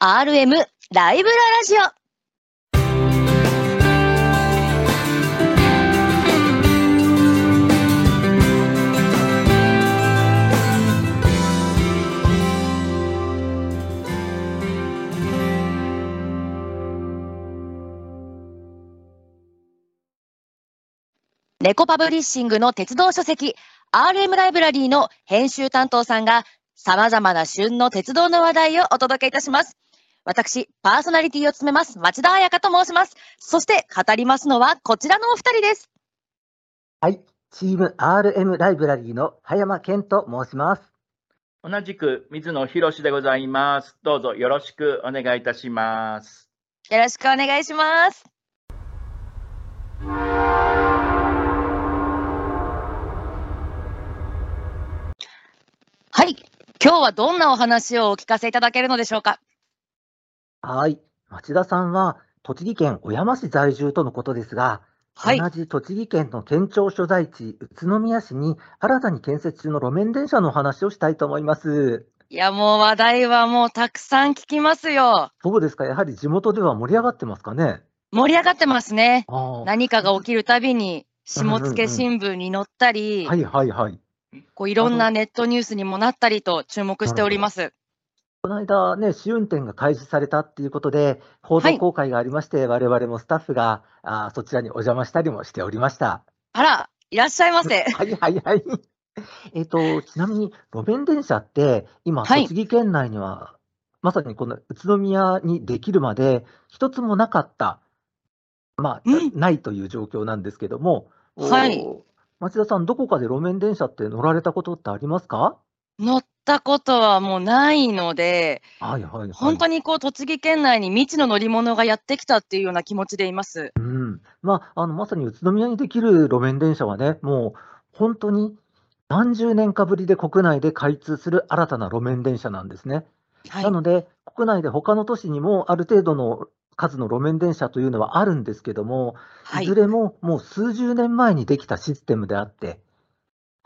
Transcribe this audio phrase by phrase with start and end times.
[0.00, 0.54] RM
[0.94, 1.78] ライブララジオ。
[21.60, 23.56] ネコパブリッシングの鉄道書籍
[23.90, 26.44] RM ライブラリーの編集担当さんが
[26.76, 29.76] 様々な旬の鉄道の話題をお届けいたします。
[30.28, 33.16] 私、パーソナリティを務めます町田彩香と申します。
[33.38, 35.90] そして語りますのはこちらのお二人です。
[37.00, 40.82] はい、チーム RM ライブラリーの葉山健と申します。
[41.62, 43.96] 同じく水野博でございます。
[44.02, 46.50] どうぞよろしくお願いいたします。
[46.90, 48.26] よろしくお願いします。
[56.10, 56.36] はい。
[56.84, 59.40] 今日はどんなお話をお聞かせいただけるのでしょうか
[60.70, 61.00] はい、
[61.30, 64.82] 町田さんは栃木県小山市在住とのことですが、
[65.14, 65.38] はい。
[65.38, 72.06] 同じ栃木県の県庁所在地宇都宮市に新たに建設中の路面電車のお話をしたいと思います。
[72.28, 75.30] いや、もう話題はもうたくさん聞きますよ。
[75.42, 77.80] そうですか、やはり地元では盛り上がってますかね？
[78.12, 79.24] 盛り上がってますね。
[79.64, 83.98] 何かが起きるたびに、下付新聞に載ったり、はいはいはい。
[84.52, 87.72] こういろんなネットニュースにもなったりと注目しております。
[88.40, 96.22] この間ね、試運転が開始されたっていうことで、報道公開がありまして、我々もスタッフがあーそちらにお邪魔したりもしておりました。
[96.52, 97.82] あら、いらっしゃいませ。
[97.82, 98.62] はいはいはい。
[99.54, 103.56] えっと、ちなみに路面電車って、今、はい栃木県内には、
[104.02, 107.80] まさにこの宇都宮にできるまで、一つもなかった、
[108.76, 112.04] まあ、うんないという状況なんですけども、はいお
[112.38, 115.58] 町田さん、どこかで路面電車って乗られたことってありますか？
[115.98, 119.30] 乗ったことはもうないので、はいはいはい。
[119.32, 123.72] 本当にこう栃木県内に未知の乗り物がやってきたっていうような気持ちでいます。
[123.76, 127.60] うん、まあ、あのまさに宇都宮にできる路面電車はね、もう
[127.92, 128.56] 本当に
[129.08, 133.04] 何十年かぶりで国内で開通する新たな路面電車なんですね。
[133.48, 133.70] はいな。
[133.70, 136.46] ので、国内で他の都市にもある程度の
[136.76, 139.74] 数の路面電車というのはあるんですけども、はいいず。
[139.74, 142.78] れももう数十年前にできたシステムであって、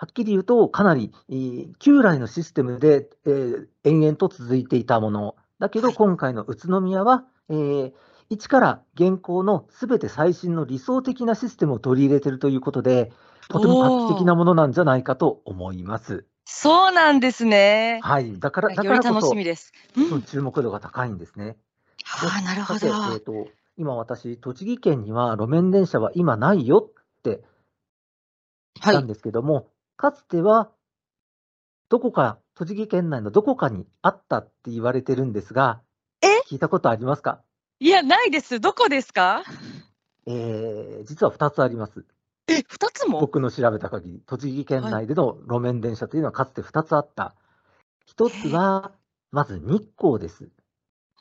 [0.03, 7.93] はっきり言うと、かなりえー旧来のシステムで、えー延々と続いていたもの、だけどはい今回の宇都宮は、えー
[8.29, 13.13] 一から現行のすべて最新の理想的なシステムを取り入れているということで、
[13.49, 16.25] とても画期的なものなんじゃないかと思います。
[16.47, 18.01] そうなんですね。
[18.03, 19.73] はい、だからだからこそ楽しみです。
[19.97, 21.57] うん注目度が高いんですね。
[22.05, 22.95] はあ、なるほさて、えど。
[22.97, 27.43] ーと、今私、栃木県には路面電車は今ないよって
[28.75, 28.95] 言はい。
[28.97, 30.71] ったんですけども、かつては
[31.89, 35.81] どこか、栃木県内のどこかにあったって言われてるんですが、
[36.23, 36.27] え？
[36.49, 37.43] 聞いたことありますか？
[37.81, 38.61] いや、ないです。
[38.61, 39.43] どこですか？
[40.27, 42.05] えー実は2つあります。
[42.49, 43.21] え、二つも？
[43.21, 47.35] 僕の調べた限り、栃木県内での路面電車というのはかつて2つあった。
[48.17, 48.93] 1つは、
[49.31, 50.49] まず日光です。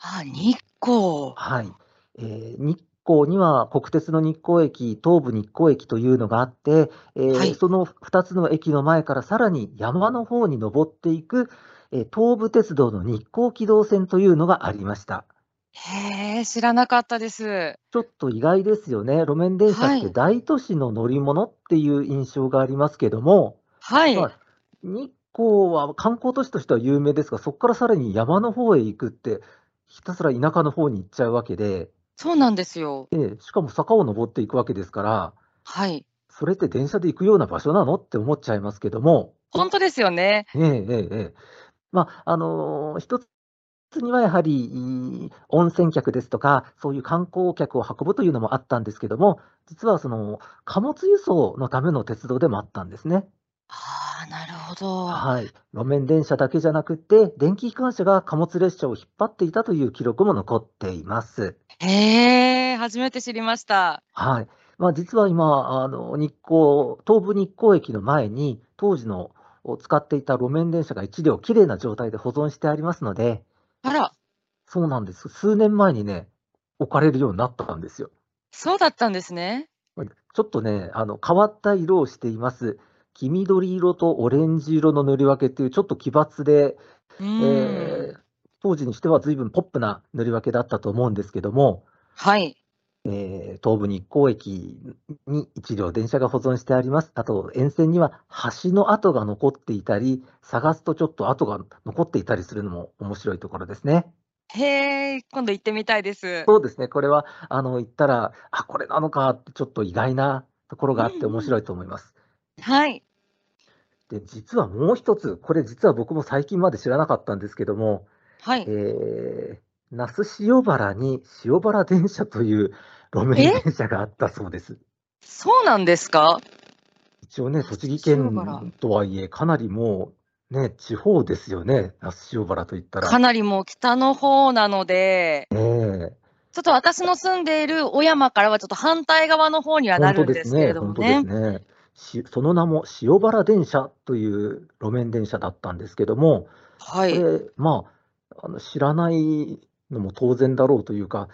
[0.02, 1.34] あ、日光。
[1.36, 1.72] はい。
[2.20, 11.50] えー日光には国鉄の日光駅、東武日光駅というのがあって、えーはいその2つの駅の前からさらに山の方に登っていく、
[11.92, 15.26] えー東武鉄道の日光軌道線というのがありました。
[15.74, 17.76] へえ、知らなかったです。
[17.92, 19.20] ちょっと意外ですよね。
[19.20, 24.16] 路面電車ってはい大都市の乗り物っていう印象がありますけども、はい。
[24.16, 24.40] まあ
[24.84, 29.42] 日光は観光都市としては有名ですが、そこからさらに山の方へ行くって、
[29.88, 31.90] ひたすら田舎の方に行っちゃうわけで、
[32.22, 33.08] そうなんですよ。
[33.12, 35.34] ええしかも坂を登っていくわけですから、
[35.64, 36.06] はい。
[36.30, 40.46] それって電車で行くような場所なのって思っちゃいますけども、本当ですよね。
[40.54, 41.34] ええええええ
[41.92, 43.26] まあ、あのー一つ
[44.04, 53.28] にはやはり温泉客ですとか、そういう観光客を運ぶというのもあったんですけども、実はその貨物輸送のための鉄道でもあったんですね。
[53.68, 55.06] ああ、なるほど。
[55.08, 55.46] はい。
[55.74, 61.58] 路面電車だけじゃなくて、電気機関車が貨物列車を引っ張っていたという記録も残っています。
[61.80, 64.04] へえ、初めて知りました。
[64.14, 64.48] はい。
[64.78, 69.32] まあ、実は今、あの、日光、東武日光駅の前に、当時の
[69.64, 73.44] を使っていた路面電車が1両きれいな状態で保存してありますので、
[73.84, 74.12] あら、
[74.68, 75.30] そうなんです。
[75.30, 76.28] 数年前にね、
[76.80, 78.10] 置かれるようになったんですよ。
[78.52, 79.72] そうだったんですね。
[80.34, 82.80] ちょっとね、あの、変わった色をしています。
[83.14, 86.78] 黄緑色とオレンジ色の塗り分けっていう、ちょっと奇抜で。
[87.20, 88.22] えー
[88.64, 92.56] 当時にしては随分ポップな塗り分けだったと思うんですけども、はい。
[93.06, 94.80] えー東武日光駅
[95.28, 97.12] に1両電車が保存してあります。
[97.16, 98.22] あと、沿線には
[98.64, 104.06] 橋の跡が残っていたり、探すとちょっと跡が残っていたりするのも面白いところですね。
[104.54, 106.44] へえ、今度行ってみたいです。
[106.46, 112.14] そうですね、これはあの行ったら、あ、これなのかってちょっと意外なところがあって面白いと思います。
[112.60, 113.04] はい。
[114.10, 118.08] で、実はもう一つ、これ実は僕も最近まで知らなかったんですけども、
[118.42, 118.66] はい。
[118.68, 119.58] えー、
[119.92, 122.74] 那須塩原に塩原電車という
[123.14, 124.78] 路面え電車があったそうです。
[125.22, 126.40] そうなんですか？
[127.24, 130.12] 一応ね、栃木塩原県とはいえ、かなりも
[130.52, 133.08] うね、地方ですよね、那須塩原といったら。
[133.08, 136.22] かなりもう北の方なので、ええ
[136.52, 141.52] ちょっと私の住んでいる小山からはちょっと反対側の方にはな本当るんですすけれども本当ですね。
[141.52, 141.62] ね。
[142.02, 146.48] しその名も塩原電車という路面電車だったんですけども、
[146.80, 147.22] はい。
[147.56, 147.86] ま
[148.32, 149.60] あ、あの知らない
[149.92, 151.30] のも当然だろうというか、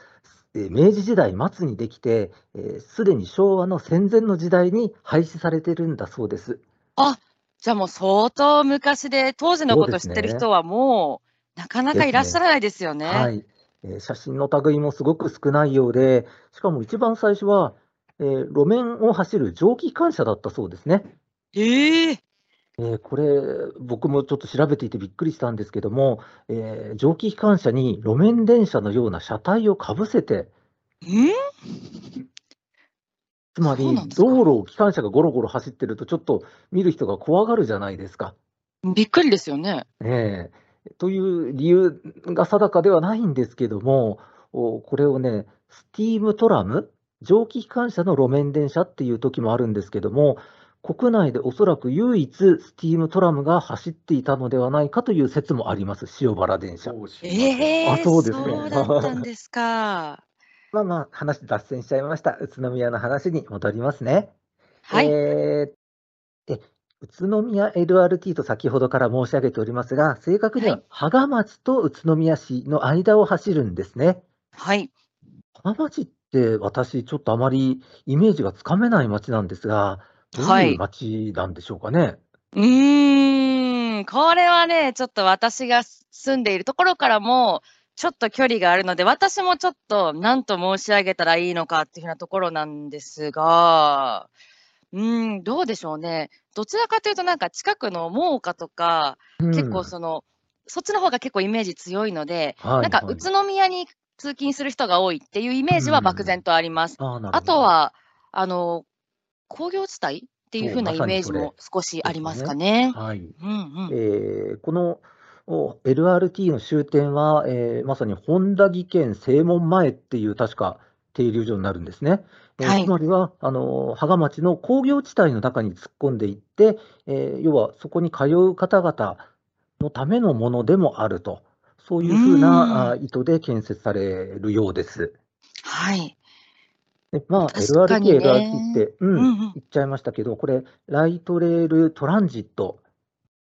[0.53, 6.59] えー明治時代末にできて、えーすでに昭和の戦前の時代に廃止されてるんだそうです。
[6.95, 7.17] あ、
[7.59, 11.21] じゃあもう相当昔で、当時のこと知ってる人はも
[11.55, 13.07] う、なかなかいらっしゃらないですよね。
[13.07, 13.45] はい。
[13.83, 17.75] えー写真の類もすごく少ないようで、しかも一番最初は、
[18.19, 21.03] えー路面を走る蒸気機関車だったそうですね。
[21.55, 22.19] ええ
[22.79, 23.25] えーこれ、
[23.79, 30.47] 僕もちょっと調べていてびっくりしたんですけども、えー蒸気機関車に路面電車のような車体をかぶせて、ん
[33.55, 38.35] つまり道路を機関車がゴロゴロ走ってると、ちょっと見る人が怖がるじゃないですか。
[38.95, 39.87] びっくりですよね。
[40.03, 40.67] ええ
[40.99, 44.19] という理由が定かではないんですけども、
[44.53, 46.91] おこれをね、スティームトラム、
[47.21, 50.37] 蒸気機関車の路面電車っていう時もあるんですけども、
[50.83, 56.93] 国内でおそらく唯一スティームトラムが走っていたのではないかという説もあります、塩原電車。
[57.23, 60.23] ええあそうですねそうだったんですか。
[60.71, 62.37] まあまあ、話脱線しちゃいました。
[62.39, 64.29] 宇都宮の話に戻りますね。
[64.83, 65.07] はい。
[65.07, 66.61] えーえ
[66.99, 74.23] 宇都宮 LRT と先ほどから申し上げておりますが、正確にははい芳賀町と宇都宮市の間を走るんですね。
[74.51, 74.91] はい。
[75.53, 79.99] 芳賀町って私、ちょっとあまりイメージがつかめない町なんですが、
[80.31, 82.17] どうはいいう町なんでしょうかね？
[82.55, 87.61] うーん、これはね、ちょっと私が住んでいるところからも、
[87.95, 94.29] ちょっと距離があるので、私もちょっと何と申し上げたらいいのかっていうふうなところなんですが、
[94.93, 96.29] うーん、どうでしょうね。
[96.55, 100.23] どちらかというと、なんか近くの真岡とか、うん結構その、
[100.67, 103.87] そっちの方が結構イメージ強いので、はいなんかはい宇都宮に
[104.17, 106.97] 通勤する人が多いっていうイメージは漠然とあります。
[106.99, 107.93] あーなるほどあとは、
[108.31, 108.85] あの、
[109.47, 112.91] 工業地帯っていうそう風なイメージも少しありますかね。
[112.95, 113.19] はい。
[113.19, 113.89] うんうん。
[113.91, 114.99] えーこの
[115.49, 120.77] お LRT の終点は、えーまさに本田技研正門前っていう確か
[121.13, 122.25] 停留所になるんですね。
[122.59, 129.17] えーはいつまりは、あの芳賀町の工業地帯の中に突っ込んでいって、えー要はそこに通う方々
[129.79, 131.41] のためのものでもあると、
[131.87, 135.13] そういうふうな意図で建設されるようです。
[135.63, 136.17] はい。
[137.13, 139.37] でまあ、LRT、ね LRT って、うん。
[139.37, 142.79] 言っちゃいましたけど、これ、ライトレールトランジット、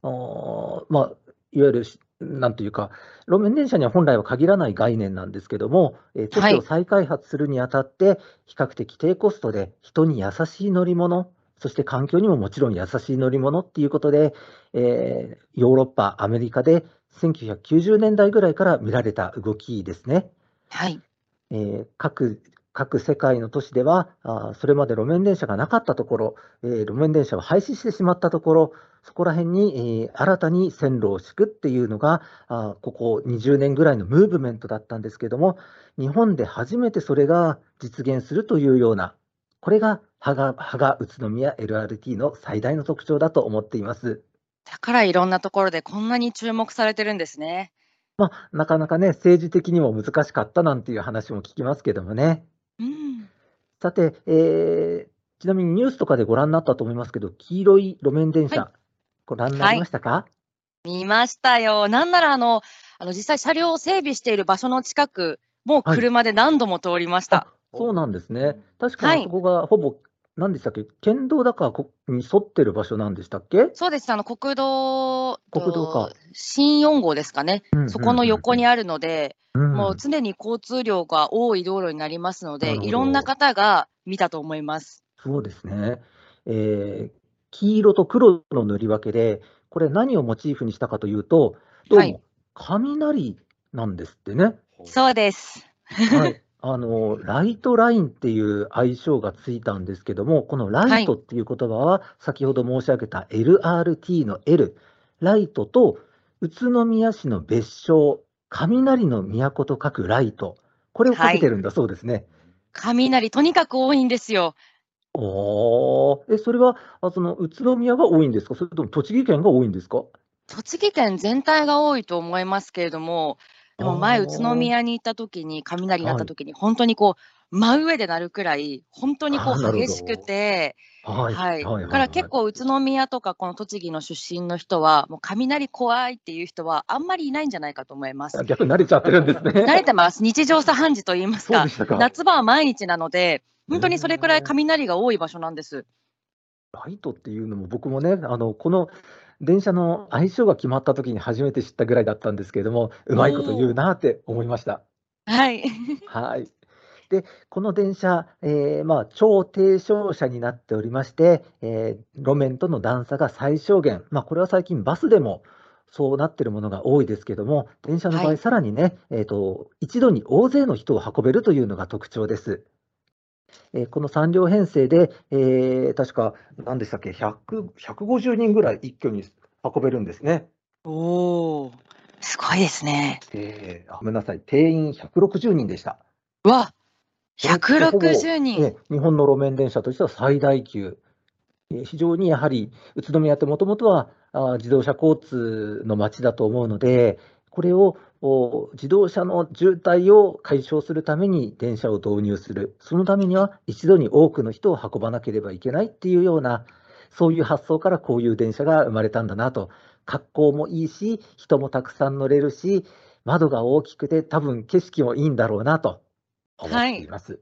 [0.03, 1.13] まあ、
[1.53, 2.91] いわゆるし、なんというか、
[3.29, 14.35] 路面電車には本来は限らない概念なんですけども、えー都はい市を再開発するにあたって、比較的低コストで人に優しい乗り物、そして環境にももちろん優しい乗り物っていうことで、
[14.73, 16.85] えーヨーロッパ、アメリカで
[17.17, 20.31] 1990年代ぐらいから見られた動きですね。
[20.69, 21.01] はい。
[21.51, 22.41] えー各
[22.75, 35.59] 各世界の都市では、あーそれまで路面電車がなかったところ、えー路面電車を廃止してしまったところ、そこら辺に、えー新たに線路を敷くっていうのが、あーここ20年ぐらいのムーブメントだったんですけども、
[35.99, 39.15] 日本で初めてそれが実現するというような、
[39.61, 44.23] これが芳賀芳賀宇都宮 LRT の最大の特徴だと思っています。
[44.65, 47.73] だからいろんなところでこんなに注目されてるんですね。
[48.19, 52.45] まあ、なかなかね、政治的にも難しかったなんていう話も聞きますけどもね。
[52.79, 53.29] うん。
[53.81, 58.73] さて、えーちなみにニュースとかでご覧になったと思いますけど、黄色い路面電車、は
[59.27, 60.25] ご覧になりましたか、
[60.85, 61.89] 見ましたよ。
[61.89, 62.63] なんならあの、
[63.01, 67.37] あの実際車両を整備している場所の近く、もうはい車で何度も通りました。
[67.39, 68.57] あそうなんですね。
[68.79, 69.97] 確かはいにあそこがほぼ、
[70.37, 73.71] 何でしたっけ、県道だかこに沿ってる場所なんでしたっけ？
[73.75, 74.11] そうです。
[74.11, 77.63] あの国道と国道か新4号ですかね。
[77.89, 85.05] そこの横にああるので、る、もう常に交通量が多い道路になりますので、いろんな方が見たと思います。
[85.23, 86.01] そうですね。
[86.47, 87.23] えー
[87.55, 91.57] 黄色と黒の塗り分けで、これ何をモチーフにしたかというと、
[91.91, 92.23] どうはいも
[92.55, 93.39] 雷
[93.75, 94.55] なんですってね。
[94.87, 95.67] そうです。
[95.85, 104.77] はい、あのライトラインっていう愛称がついたんですけども、このライトっていう言葉は、先ほど申し上げた LRT の L、
[105.21, 105.99] ライトと
[106.41, 110.57] 宇都宮市の別称、雷の都と書くライト。
[110.93, 112.27] これをかけてるんだそうですね。
[112.73, 114.55] 雷、とにかく多いんですよ。
[115.15, 118.55] おーえ、それは、あその宇都宮が多いんですか？
[118.55, 120.05] それとも栃木県が多いんですか？
[120.47, 123.39] 栃木県全体が多いと思いますけれども、
[123.83, 127.17] でも前、宇都宮に行った時に、雷鳴った時に、本当にこ
[127.51, 131.35] う、真上で鳴るくらい、本当にこう激しくて、はい。
[131.35, 131.65] はい。
[131.65, 138.45] はいだから結構、宇都宮とか、この栃木の出身の人は、もう雷怖いっていう人は、あんまりいないんじゃないかと思いますあ。
[138.45, 139.51] 逆に慣れちゃってるんですね。
[139.67, 140.23] 慣れてます。
[140.23, 141.97] 日常茶飯事と言いますかか。
[141.97, 145.85] 夏場は毎日なので、本当にそれくらい雷が多い場所なんです。
[146.73, 148.89] ライトっていうのも僕もね、あの、この
[149.43, 154.83] 電車の相性が決まった時に初めて知ったぐらいだったんですけれども、うまいこと言うなって思いました。
[155.27, 155.65] はい。
[156.07, 156.49] はい。
[157.11, 165.43] で、この電車、えーまあ、超低床車になっておりまして、えー路面との段差が最小限、まあ、これは最近バスでも
[165.91, 172.65] そうなってるものが多いですけども、電車の場合、はいさらにね、えーと、一度に大勢の人を運べるというのが特徴です。
[173.73, 177.35] えーこの3両編成で、えー確か、何でしたっけ、100、
[177.79, 179.25] 150人ぐらい一挙に
[179.63, 180.49] 運べるんですね。
[180.85, 181.73] おー、
[182.21, 183.21] すごいですね。
[183.33, 185.99] えーあごめんなさい、定員160人でした。
[186.45, 186.73] うわ、
[187.41, 188.61] これってほぼ160人。
[188.63, 190.99] ね、日本の路面電車としては最大級、
[191.71, 197.19] えー非常にやはり宇都宮ってもともとはあー自動車交通の街だと思うので、
[197.49, 197.97] これをお
[198.75, 206.65] 自動車の渋滞を解消するために電車を導入する、そのためには一度に多くの人を運ばなければいけないっていうような、
[207.11, 209.71] そういう発想からこういう電車が生まれたんだなと、
[210.05, 212.85] 格好もいいし、人もたくさん乗れるし、
[213.25, 216.03] 窓が大きくて、多分景色もいいんだろうなと
[216.59, 217.41] 思っています。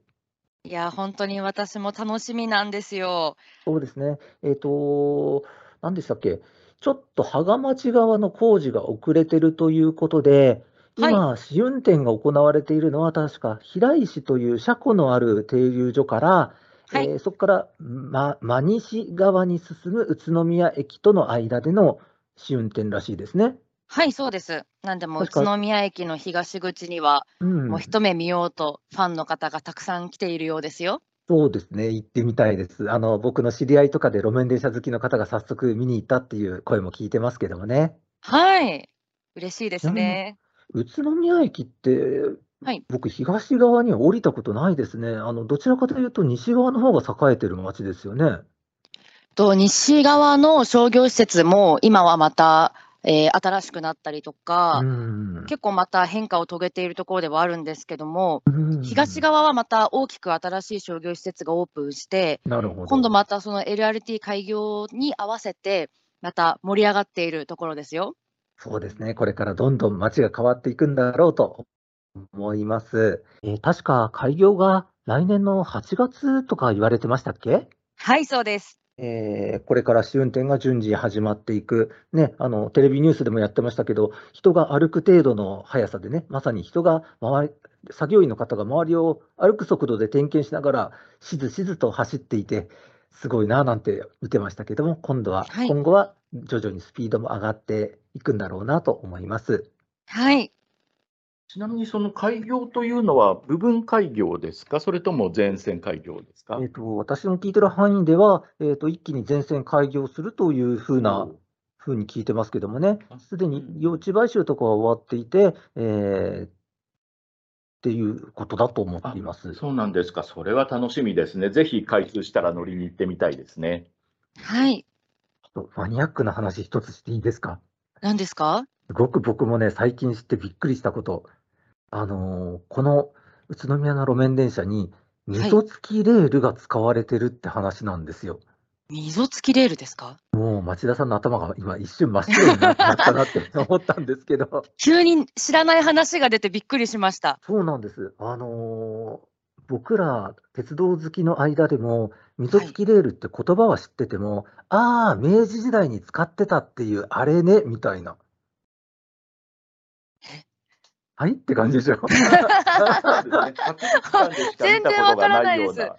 [0.65, 3.37] いや、本当に私も楽しみなんですよ。
[3.67, 4.19] そうですね。
[4.43, 5.43] えっと、
[5.83, 6.41] 何でしたっけ、
[6.81, 10.65] ちょっと芳賀町側の工事が遅れてるということで、
[11.00, 16.54] はい今、試運転が行われているのは、確か平石という車庫のある停留所から、
[16.92, 22.00] はいえーそこから、ま、真西側に進む宇都宮駅との間での
[22.37, 23.57] 試運転らしいですね。
[23.87, 24.64] はい、そうです。
[24.83, 31.00] なんでも、宇確か都宮駅の東口には、うんもう一目見ようと、ファンの方がたくさん来ているようですよ。
[31.28, 32.90] そうですね、行ってみたいです。
[32.90, 37.97] あの、僕の知り合いとかで路面電車好きの方が早速見に行ったっていう声も聞いてますけどもね。
[38.21, 38.88] はい。
[39.37, 40.38] 嬉しいですね。
[40.75, 42.23] 宇都宮駅って、
[42.62, 45.09] はい僕、東側には降りたことないですね。
[45.09, 48.41] あの、どちらかというと、西側の方が栄えてる街ですよね。
[49.35, 55.45] と西側の商業施設も今はまた、えー新しくなったりとか、うん。
[55.47, 62.87] 結構また変化を遂げているところではあるんですけども、うん東側はまた大きく新しい商業施設がオープンして、なるほど。
[62.87, 65.89] 今度またその LRT 開業に合わせて、
[66.21, 68.15] また盛り上がっているところですよ。
[68.62, 69.14] そうですね。
[69.14, 71.64] これからどんどん街が変わっていくんだろうと
[72.35, 73.25] 思います。
[73.43, 77.71] えー確か開業が来年の8月とか言われてましたっけ？
[77.97, 78.79] はい、そうです。
[78.99, 87.55] えーこれから試運転が順次始まっていく、ね、あのテレビニュースでもやってましたけど、人が歩く程度の速さでね、まさに人が周り、
[87.90, 92.69] 作業員の方が周りを歩く速度で点検しながら、しずしずと走っていて、
[93.11, 99.71] すごいななんて見てましたけども、今度は、はい今後は徐々にスピードも上がっていくんだろうなと思います。
[100.07, 100.52] はい。
[101.49, 106.59] ちなみにその開業というのは部分開業ですか、それとも全線開業ですか？
[106.62, 106.67] え。
[106.67, 111.29] ーと私の聞いてる範囲では、えーと、一気に全線開業するというふうな
[111.76, 116.50] ふうに聞いてますけどもねあ、すでに用地買収とかは終わっていて、えーっ
[117.83, 119.55] ていうことだと思っています。
[119.55, 121.49] そうなんですか、それは楽しみですね。
[121.49, 123.90] ぜひ開通したら乗りに行ってみたいですね。
[124.37, 124.85] はい。
[125.43, 127.59] ちょっとマニアックな話一つしていいですか？
[128.00, 128.64] 何ですか？
[128.87, 131.25] すごく僕もね、最近知ってびっくりしたこと。
[131.90, 133.11] あのーこの
[133.49, 134.92] 宇都宮の路面電車に、
[135.26, 138.40] 溝付きレールが使われてるって話なんですよ。
[138.88, 140.19] 溝付きレールですか？
[140.33, 144.62] もう町田さんの頭が今一瞬真っ白になったなって 思ったんですけど。
[144.76, 147.38] 急に知らない話が出てびっくりしました。
[147.47, 148.14] そうなんです。
[148.19, 149.30] あのー
[149.69, 152.11] 僕ら鉄道好きの間でも、
[152.41, 158.17] 溝付きレールって言葉は知ってても、ああ、明治時代に使ってたっていうあれね、みたいな。
[161.17, 161.33] はい？
[161.33, 161.97] って感じでしょ？
[162.01, 162.25] そうですね。
[162.33, 163.53] 博物
[164.11, 165.79] 館でしか見たことがないです。
[165.81, 165.93] ね。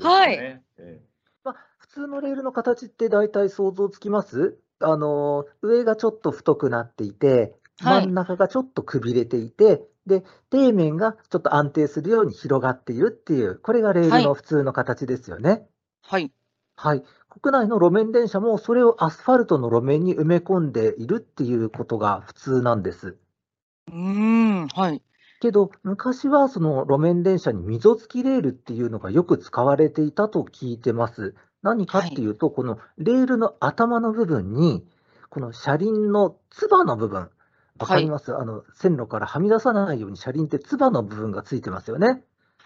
[0.00, 0.34] はい。
[0.34, 1.02] ええ
[1.42, 4.56] まあ、普通のレールの形って大体想像つきます？
[4.78, 8.04] あのー上がちょっと太くなっていて、はい。
[8.04, 15.66] 真ん中がちょっとくびれていて、で、底面がちょっと安定するように広がっているっていう、これがレールの普通の形ですよね。
[16.10, 16.32] はい。
[16.74, 17.02] はい。
[17.28, 23.18] 国内の路面電車もそれをアスファルトの路面に埋め込んでいるっていうことが普通なんです。
[23.88, 25.02] うーん、はい。
[25.40, 31.34] けど、昔はその路面電車に溝付きレールっていうのがよく使われていたと聞いてます。
[31.60, 34.86] 何かっていうと、このレールの頭の部分に、
[35.28, 37.28] この車輪のつばの部分、
[37.78, 42.22] わかります、あの線路からはみ出さないように車輪ってつばの部分がついてますよね。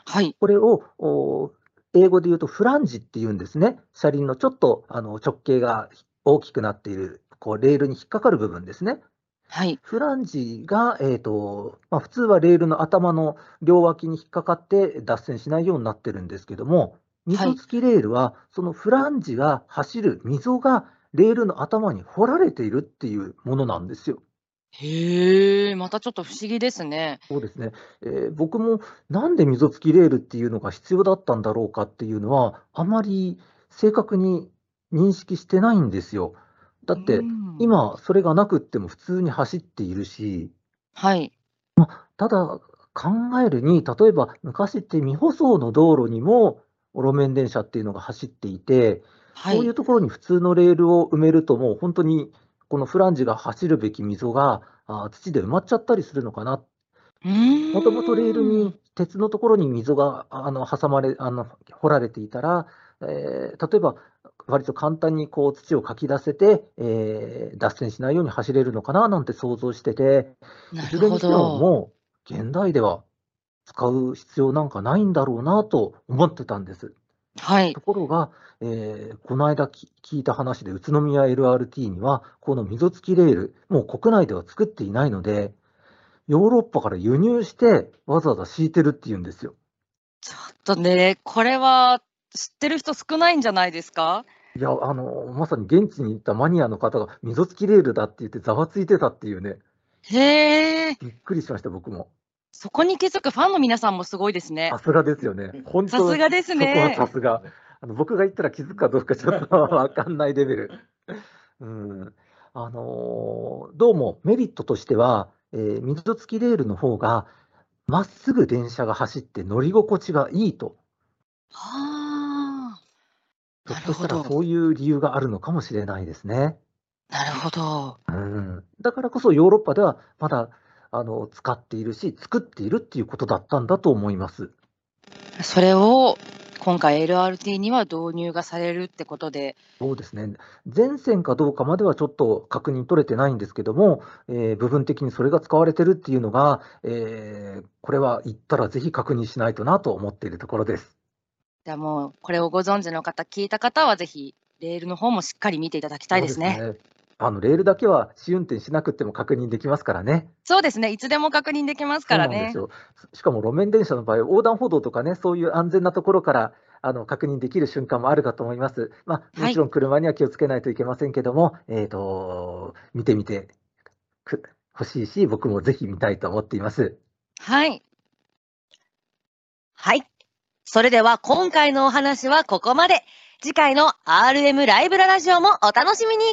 [0.07, 0.37] はい。
[0.39, 1.53] これをお
[1.95, 3.79] 英語で言うとフランジっていうんですね。
[3.93, 5.91] 車輪のちょっとあの直径が
[6.25, 9.01] 大きくなっているこうレールに引っかかる部分ですね。
[9.49, 9.79] はい。
[9.83, 16.97] フランジが、えーとまあ、普通はレールの頭の両脇に引っかかって脱線しないようになってるんですけども、
[17.27, 24.23] 溝付きレールは、そのフランジが走る溝がレールの頭に掘られているっていうものなんですよ。
[24.73, 27.21] へえ、またちょっと不思議ですね。
[27.29, 33.39] そうですね、えー僕もなんで溝付きレールっていうのが必要だったんだろうかっていうのは、あまり
[33.71, 34.51] 正確に
[34.93, 36.35] 認識してないんですよ。
[36.87, 40.51] だって、うん、今、それがなくっても普通に走っているし、
[40.95, 41.33] はい。
[42.17, 42.61] ただ
[42.95, 43.11] 考
[43.45, 46.61] えるに、例えば昔って未舗装の道路にも
[46.95, 49.03] 路面電車っていうのが走っていて、
[49.35, 49.57] はい。
[49.57, 52.33] そういうところに普通のレールを埋めると、もう本当に
[52.73, 56.65] このフランジが走るべき溝があー土で埋まっちゃったりするのかな。
[57.23, 62.67] ももともとレールに、鉄のところに溝があの挟まれ、あの掘られていたら、
[63.03, 63.97] えー例えば
[64.47, 70.35] 割と簡単にこう土をかき出せて、えー脱線しないように走れるのかななんて想像してて、
[70.73, 71.59] ないずれにしてもど。
[71.59, 71.93] も
[72.31, 73.05] う現代では
[73.67, 76.95] 使う必要なんかないんだろうなと思ってたんです。
[77.39, 77.81] はいと。
[77.81, 85.53] ころが、えーこの間き聞いた話で宇都宮 LRT にはこの溝付きレール、もう国内では作っていないので、
[86.29, 89.55] ヨーロッパから輸入してわざわざ敷いてるっていうんですよ。
[90.21, 92.03] ちょっとね、これは
[92.35, 94.25] 知ってる人少ないんじゃないですか？
[94.55, 99.59] いや、あの、まさに現地に行ったマニアの方が溝付きレールだって言ってざわついてたっていうね、
[100.03, 102.09] へえ、びっくりしました、僕も。
[102.53, 104.79] そこに気づくファンの皆さんもすごいですねさ。
[104.79, 105.63] すがですよね。
[105.65, 106.95] 本さ当すがですそこはね。
[106.97, 107.43] さすが。
[107.81, 110.71] あの僕が言ったら気づくかどうかちょっとわかんないレベル。
[111.61, 112.15] うん。
[112.55, 117.27] あのーどうもメリットとしては、えー溝付きレールの方が、
[117.87, 120.77] まっすぐ電車が走って乗り心地がいいと。
[121.51, 122.81] はあ、
[123.67, 126.59] ひょっとしたらなるほどそういう理由があるのかもしれないですね。
[127.09, 127.99] なるほど。
[128.09, 128.65] うん。
[128.81, 130.51] だからこそヨーロッパではまだ
[130.93, 134.51] あの使っているし、作っているっていうことだったんだと思います。
[135.43, 136.17] それを
[136.59, 140.35] 今回 LRT には導入がされるってことで、そうですね。
[140.67, 150.99] 全線かどうかまではちょっと確認取れてないんですけども、えー部分的にそれが使われてるっていうのが、えーこれは行ったらぜひ確認しないとなと思っているところです。
[151.65, 156.65] じゃあもうこれをご存知の方、聞いた方はぜひレールの方もしっかり見ていただきたいですね。
[157.27, 160.29] あのレールだけは試運転しなくても確認できますからね。
[160.45, 160.91] そうですね。
[160.91, 162.57] いつでも確認できますからねそうなんです。
[162.59, 162.71] よ。
[163.15, 168.91] しかも路面電車の場合、横断歩道とかね、そういう安全なところからあの確認できる瞬間もあるかと思います。
[169.07, 173.49] まあ、もちろん車には気をつけないといけませんけども、えっ、と、見てみて
[174.25, 174.43] く
[174.79, 176.99] 欲しいし、僕もぜひ見たいと思っています。
[177.41, 177.83] はい。
[179.75, 180.03] はい。
[180.65, 183.03] それでは今回のお話はここまで。
[183.45, 186.25] 次回の RM ライブララジオもお楽しみに